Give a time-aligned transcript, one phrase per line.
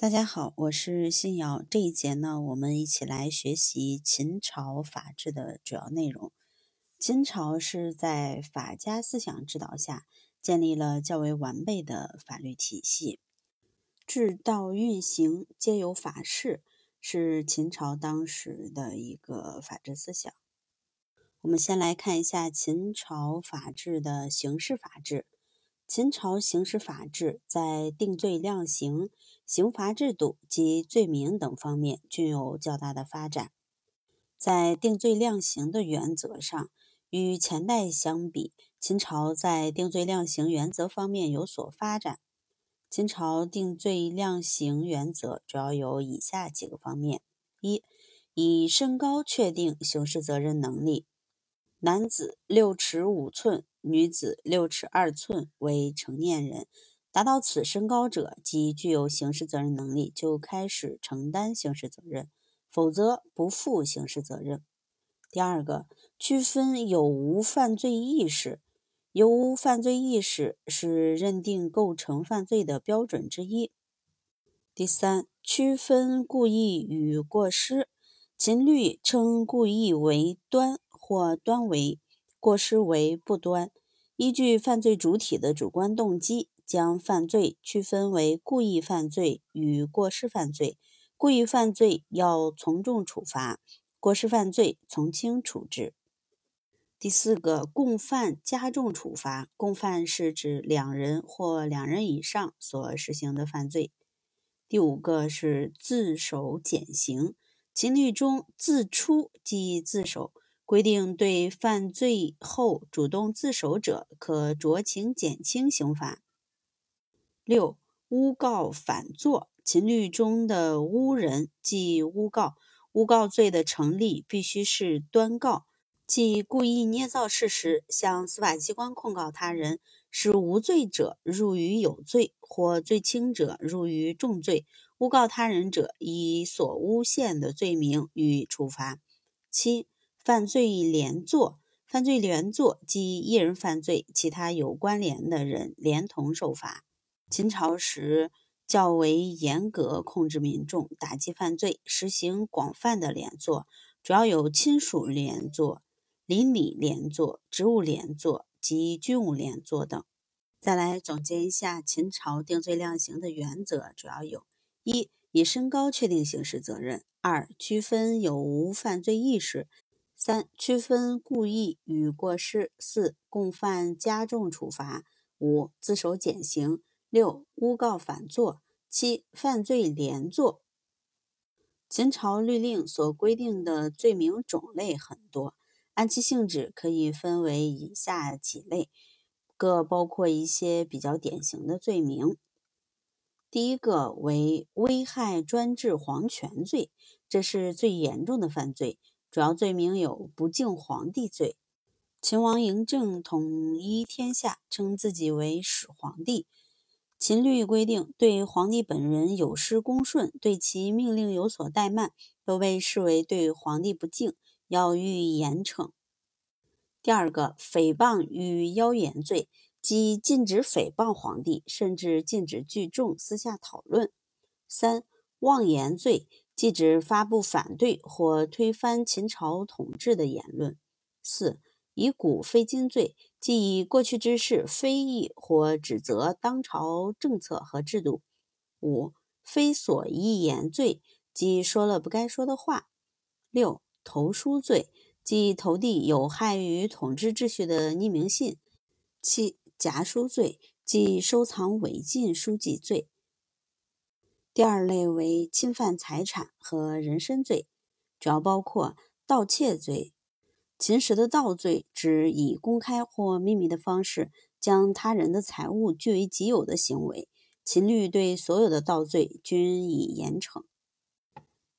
[0.00, 1.62] 大家好，我是信瑶。
[1.68, 6.32] 这一节呢，我们一起来学习秦朝法制的主要内容。
[6.98, 10.06] 秦朝是在法家思想指导下
[10.40, 13.20] 建立了较为完备的法律体系，
[14.06, 16.62] 制道运行皆有法式，
[17.02, 20.32] 是秦朝当时的一个法治思想。
[21.42, 25.26] 我们先来看一下秦朝法制的刑事法制。
[25.90, 29.10] 秦朝刑事法治在定罪量刑、
[29.44, 33.50] 刑罚制度及罪名等方面均有较大的发展。
[34.38, 36.70] 在定罪量刑的原则上，
[37.08, 42.20] 与前代相比，秦朝在定罪量刑原则方面有所发展。
[42.88, 47.20] 秦朝定罪量刑原则主要有以下几个方面：
[47.58, 47.82] 一、
[48.34, 51.06] 以身高确定刑事责任能力。
[51.80, 56.66] 男子六尺五寸，女子六尺二寸为成年人，
[57.10, 62.28] 达到此身高者即具有刑事责任能力，就开始承担刑事责任，
[62.70, 64.62] 否则不负刑事责任。
[65.30, 65.86] 第二个，
[66.18, 68.60] 区分有无犯罪意识，
[69.12, 73.70] 有无犯罪意识是认定构成犯罪的标准之一。
[74.74, 77.88] 第三，区分故意与过失，
[78.36, 80.78] 秦律称故意为端。
[81.02, 81.98] 或端为
[82.40, 83.70] 过失为不端，
[84.16, 90.78] 依据犯罪主体的主观动机，将犯罪区分为故意犯罪与过失犯罪。
[91.18, 93.60] 故意犯罪要从重处罚，
[93.98, 95.92] 过失犯罪从轻处置。
[96.98, 99.50] 第四个，共犯加重处罚。
[99.58, 103.92] 共犯是指两人或两人以上所实行的犯罪。
[104.66, 107.34] 第五个是自首减刑。
[107.74, 110.32] 秦律中自出即自首。
[110.70, 116.22] 规定对犯罪后主动自首者，可酌情减轻刑罚。
[117.42, 117.76] 六、
[118.08, 119.50] 诬告反作。
[119.64, 122.54] 秦律中的诬人即诬告，
[122.92, 125.66] 诬告罪的成立必须是端告，
[126.06, 134.64] 即故意捏造事实向司法机关控告他人，使无罪者入于有罪，或罪轻者入于重罪。
[134.98, 139.00] 诬告他人者，以所诬陷的罪名予以处罚。
[139.50, 139.88] 七。
[140.22, 146.84] 犯罪连坐，犯罪连坐即一人犯罪，其他有关联的人连同受罚。
[147.30, 148.30] 秦朝时
[148.66, 153.66] 较为严格控制民众，打击犯罪，实行广泛的连坐，
[154.02, 155.80] 主要有亲属连坐、
[156.26, 160.04] 邻里连坐、职务连坐及军务连坐等。
[160.60, 164.44] 再来总结一下秦朝定罪量刑的原则，主要有：
[164.82, 169.66] 一、以身高确定刑事责任；二、区分有无犯罪意识。
[170.22, 175.00] 三、区分故意与过失；四、共犯加重处罚；
[175.38, 178.60] 五、自首减刑；六、诬告反作；
[178.90, 180.60] 七、犯罪连坐。
[181.88, 185.54] 秦朝律令所规定的罪名种类很多，
[185.94, 188.90] 按其性质可以分为以下几类，
[189.56, 192.36] 各包括一些比较典型的罪名。
[193.50, 196.90] 第一个为危害专制皇权罪，
[197.26, 198.98] 这是最严重的犯罪。
[199.30, 201.56] 主要罪名有不敬皇帝罪。
[202.20, 206.46] 秦王嬴政统一天下，称自己为始皇帝。
[207.16, 212.12] 秦律规定，对皇帝本人有失恭顺，对其命令有所怠慢，
[212.44, 214.34] 都被视为对皇帝不敬，
[214.66, 215.90] 要予以严惩。
[217.02, 219.48] 第二个，诽谤与妖言罪，
[219.80, 224.10] 即禁止诽谤皇帝，甚至禁止聚众私下讨论。
[224.66, 225.04] 三，
[225.38, 226.26] 妄言罪。
[226.60, 230.76] 即指发布反对或推翻秦朝统治的言论。
[231.22, 231.58] 四、
[231.94, 238.20] 以古非今罪，即以过去之事非议或指责当朝政策和制度。
[238.80, 241.00] 五、非所议言罪，
[241.32, 242.90] 即说了不该说的话。
[243.50, 244.90] 六、投书罪，
[245.24, 248.58] 即投递有害于统治秩序的匿名信。
[249.22, 253.08] 七、夹书罪，即收藏违禁书籍罪。
[254.52, 257.68] 第二类为侵犯财产和人身罪，
[258.18, 260.12] 主要包括盗窃罪。
[260.76, 267.28] 秦时的盗罪指以公开或秘密的方式将他人的财物据为己有的行为。
[267.64, 270.64] 秦律对所有的盗罪均以严惩。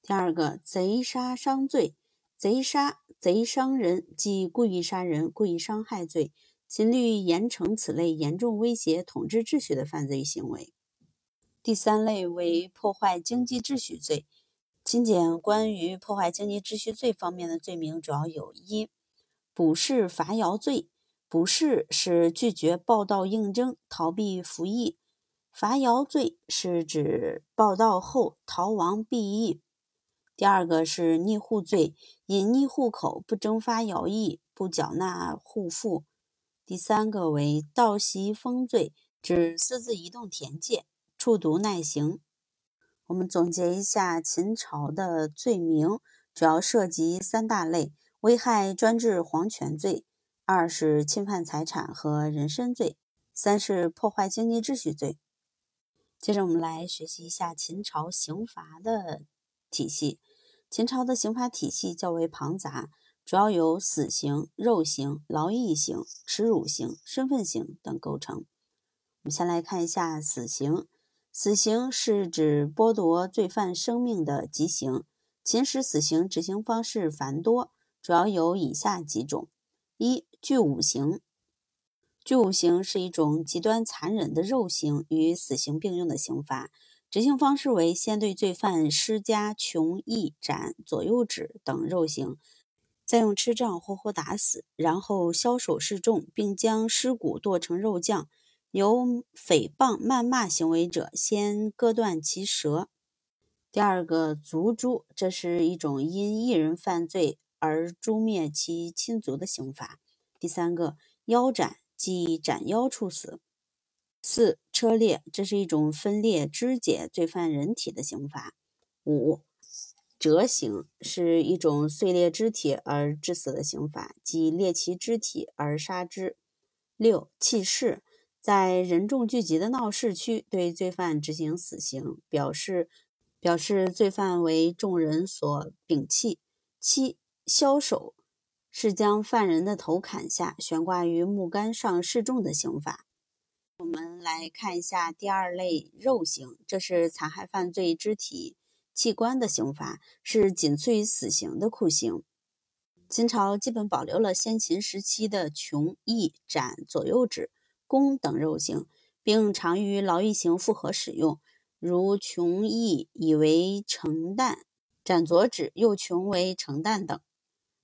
[0.02, 1.96] 第二个，贼杀伤罪。
[2.38, 6.32] 贼杀、贼伤人，即故意杀人、故意伤害罪。
[6.70, 10.72] 秦律严惩此类严重威胁统治秩序的犯罪行为。
[11.64, 14.26] 第三类为破坏经济秩序罪。
[14.84, 18.90] 秦简关于破坏经济秩序罪方面的罪名主要有：一、
[19.54, 20.90] 卜筮伐尧罪。
[21.30, 24.98] 卜筮是拒绝报道应征、逃避服役。
[25.52, 29.62] 伐徭罪是指报道后逃亡避役。
[30.36, 31.94] 第二个是逆户罪，
[32.26, 36.06] 隐匿户口不征发徭役，不缴纳户赋。
[36.66, 40.86] 第三个为盗袭封罪，指私自移动田界，
[41.24, 42.20] 触毒耐刑。
[43.06, 46.00] 我们总结一下秦朝的罪名，
[46.34, 50.04] 主要涉及三大类：危害专制皇权罪；
[50.46, 52.98] 二是侵犯财产和人身罪；
[53.36, 55.20] 三是破坏经济秩序罪。
[56.20, 59.22] 接着我们来学习一下秦朝刑罚的
[59.70, 60.20] 体系。
[60.72, 62.90] 秦朝的刑罚体系较为庞杂，
[63.24, 68.38] 主要由死刑、肉刑、劳役刑、耻辱刑、身份刑等构成。
[68.38, 70.88] 我们先来看一下死刑。
[71.34, 75.04] 死刑是指剥夺罪犯生命的极刑。
[75.46, 79.48] 秦时死刑执行方式繁多，主要有以下几种：
[79.98, 81.22] 一、具五刑。
[82.26, 86.70] 具五刑是一种极端残忍的肉刑，与死刑并用的刑罚。
[87.10, 92.36] 执行方式为：先对罪犯施加穷、役、斩、左右指等肉刑，
[93.06, 98.28] 再用笞杖活活打死，然后枭首示众，并将尸骨剁成肉酱。
[98.72, 102.88] 由诽谤、谩骂行为者先割断其舌。
[103.70, 110.00] 第二个，族诛，这是一种因一人犯罪而诛灭其亲族的刑罚。
[110.40, 110.96] 第三个，
[111.26, 113.42] 腰斩，即斩腰处死。
[114.22, 118.54] 四车裂，这是一种分裂肢解罪犯人体的刑罚。
[119.04, 119.42] 五
[120.18, 126.38] 折刑是一种碎裂肢体而致死的刑罚，即裂其肢体而杀之。
[126.98, 128.04] 六弃市，
[128.42, 132.90] 在人众聚集的闹市区对罪犯执行死刑，表示
[133.40, 136.40] 表示罪犯为众人所摒弃。
[136.80, 138.16] 七枭首
[138.72, 143.06] 是将犯人的头砍下，悬挂于木杆上示众的刑罚。
[143.78, 148.56] 我们来看一下第二类肉刑，这是残害犯罪肢体
[148.96, 152.24] 器官的刑罚，是仅次于死刑的酷刑。
[153.08, 157.52] 秦朝基本保留了先秦时期的穷、役、斩、左右指、
[157.92, 158.86] 弓等肉刑，
[159.22, 161.42] 并常与劳役刑复合使用，
[161.78, 164.60] 如穷役以为成担，
[165.04, 167.20] 斩左指又穷为成担等。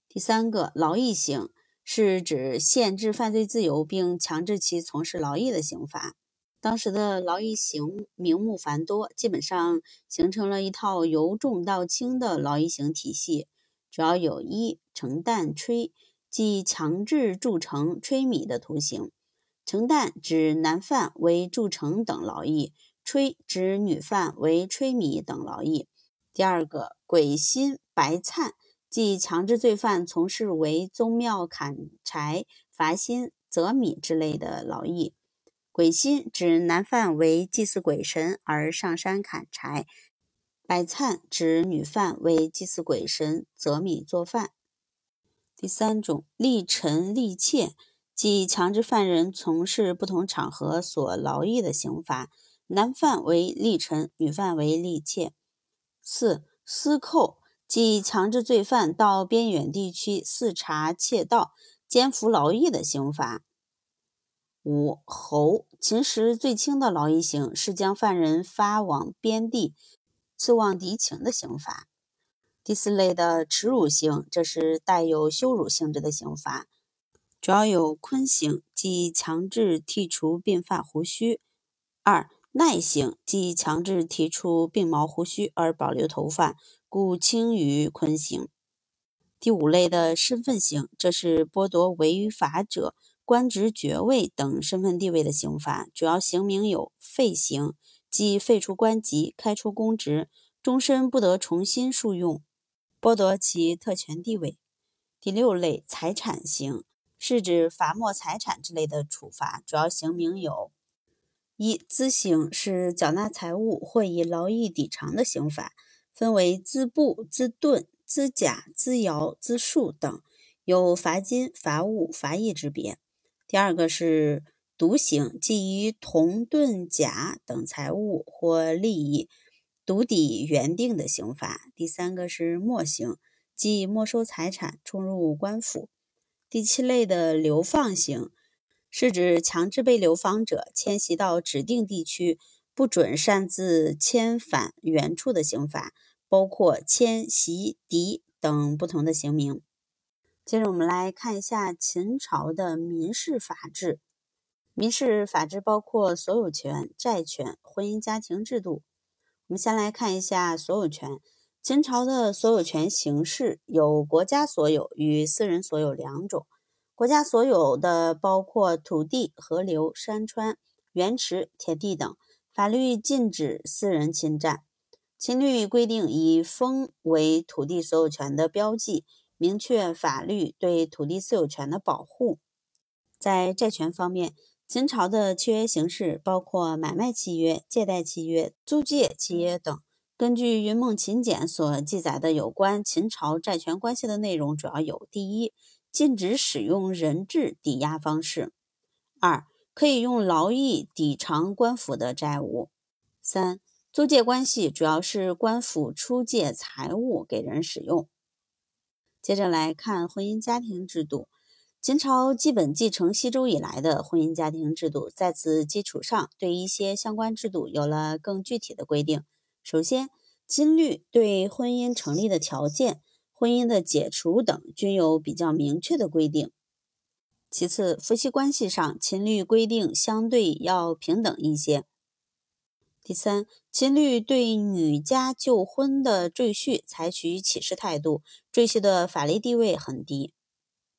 [0.07, 1.49] 第三个劳役刑。
[1.89, 6.17] 是指限制犯罪自由并强制其从事劳役的刑罚。
[6.59, 9.79] 当时的劳役刑名目繁多，基本上
[10.09, 13.47] 形成了一套由重到轻的劳役刑体系，
[13.89, 15.93] 主要有一成担吹，
[16.29, 19.09] 即强制铸成吹米的徒刑。
[19.67, 22.73] 成担指男犯为铸成等劳役，
[23.03, 25.87] 吹指女犯为吹米等劳役。
[26.33, 28.53] 第二个鬼薪白灿。
[28.89, 31.75] 即强制罪犯从事为宗庙砍
[32.05, 35.13] 柴、伐薪、择米之类的劳役。
[35.73, 39.85] 鬼薪指男犯为祭祀鬼神而上山砍柴，
[40.65, 44.51] 白灿指女犯为祭祀鬼神、择米做饭。
[45.57, 47.75] 第三种，立臣立妾，
[48.17, 52.29] 即强制犯人从事不同场合所劳役的刑罚。
[52.65, 55.31] 男犯为力臣，女犯为力妾。
[56.01, 57.37] 四私扣。
[57.67, 61.51] 即强制罪犯到边远地区伺查窃盗、
[61.85, 63.43] 监服劳役的刑罚。
[64.63, 69.75] 五侯，秦时最轻的劳役刑是将犯人发往边地，
[70.37, 71.89] 刺望敌情的刑罚。
[72.63, 76.67] 第四类的耻辱刑，这是带有羞辱性质的刑罚，
[77.39, 81.39] 主要有坤刑，即强制剃除鬓发胡须；
[82.03, 86.55] 二耐刑，即强制剃除鬓毛胡须而保留头发。
[86.89, 88.47] 故轻于坤刑。
[89.39, 97.73] 第五类的身份刑，这是剥夺违法者官职、爵位等身份地位的刑罚，主要刑名有废刑，
[98.09, 100.29] 即废除官籍、开除公职，
[100.63, 102.41] 终身不得重新述用，
[103.01, 104.57] 剥夺其特权地位。
[105.19, 106.83] 第六类财产刑，
[107.17, 110.71] 是指罚没财产之类的处罚，主要刑名有：
[111.55, 115.73] 一资刑，是缴纳财物或以劳役抵偿的刑罚。
[116.13, 120.21] 分为资布、资盾、资甲、资窑、资树等，
[120.65, 122.97] 有罚金、罚物、罚役之别。
[123.47, 124.43] 第二个是
[124.79, 129.29] 独刑，即于铜、盾、甲等财物或利益
[129.85, 131.69] 独抵原定的刑罚。
[131.75, 133.17] 第三个是没刑，
[133.55, 135.87] 即没收财产，充入官府。
[136.49, 138.29] 第七类的流放刑，
[138.89, 142.39] 是指强制被流放者迁徙到指定地区，
[142.73, 145.93] 不准擅自迁返原处的刑罚。
[146.29, 149.61] 包括迁徙、敌等不同的刑名。
[150.43, 154.01] 接着，我们来看一下秦朝的民事法制。
[154.73, 158.83] 民事法制包括所有权、债权、婚姻家庭制度。
[159.47, 161.17] 我们先来看一下所有权。
[161.67, 166.47] 秦朝的所有权形式有国家所有与私人所有两种。
[166.95, 170.57] 国家所有的包括土地、河流、山川、
[170.93, 172.15] 原池、田地等，
[172.53, 174.61] 法律禁止私人侵占。
[175.19, 179.03] 秦律规定以封为土地所有权的标记，
[179.35, 182.39] 明确法律对土地私有权的保护。
[183.19, 184.33] 在债权方面，
[184.69, 189.77] 秦朝的契约形式包括买卖契约、借贷契约、租借契约等。
[190.17, 195.53] 根据《云梦秦简》所记载的有关秦朝债权关系的内容，主要有：第一，
[195.91, 198.49] 禁止使用人质抵押方式；
[199.19, 199.45] 二，
[199.75, 202.71] 可以用劳役抵偿官府的债务；
[203.21, 203.59] 三，
[203.93, 208.09] 租借关系主要是官府出借财物给人使用。
[209.21, 211.27] 接着来看婚姻家庭制度，
[211.79, 219.21] 秦朝基本继承西周以来的婚姻家庭制度，在此基础上，对一些相关制度有了更具体的规定。
[219.69, 220.09] 首先，
[220.47, 223.01] 金律对婚姻成立的条件、
[223.33, 226.53] 婚姻的解除等均有比较明确的规定。
[227.51, 231.83] 其次，夫妻关系上，秦律规定相对要平等一些。
[233.03, 240.33] 第三，秦律对女家旧婚的赘婿采取歧视态度，赘婿的法律地位很低。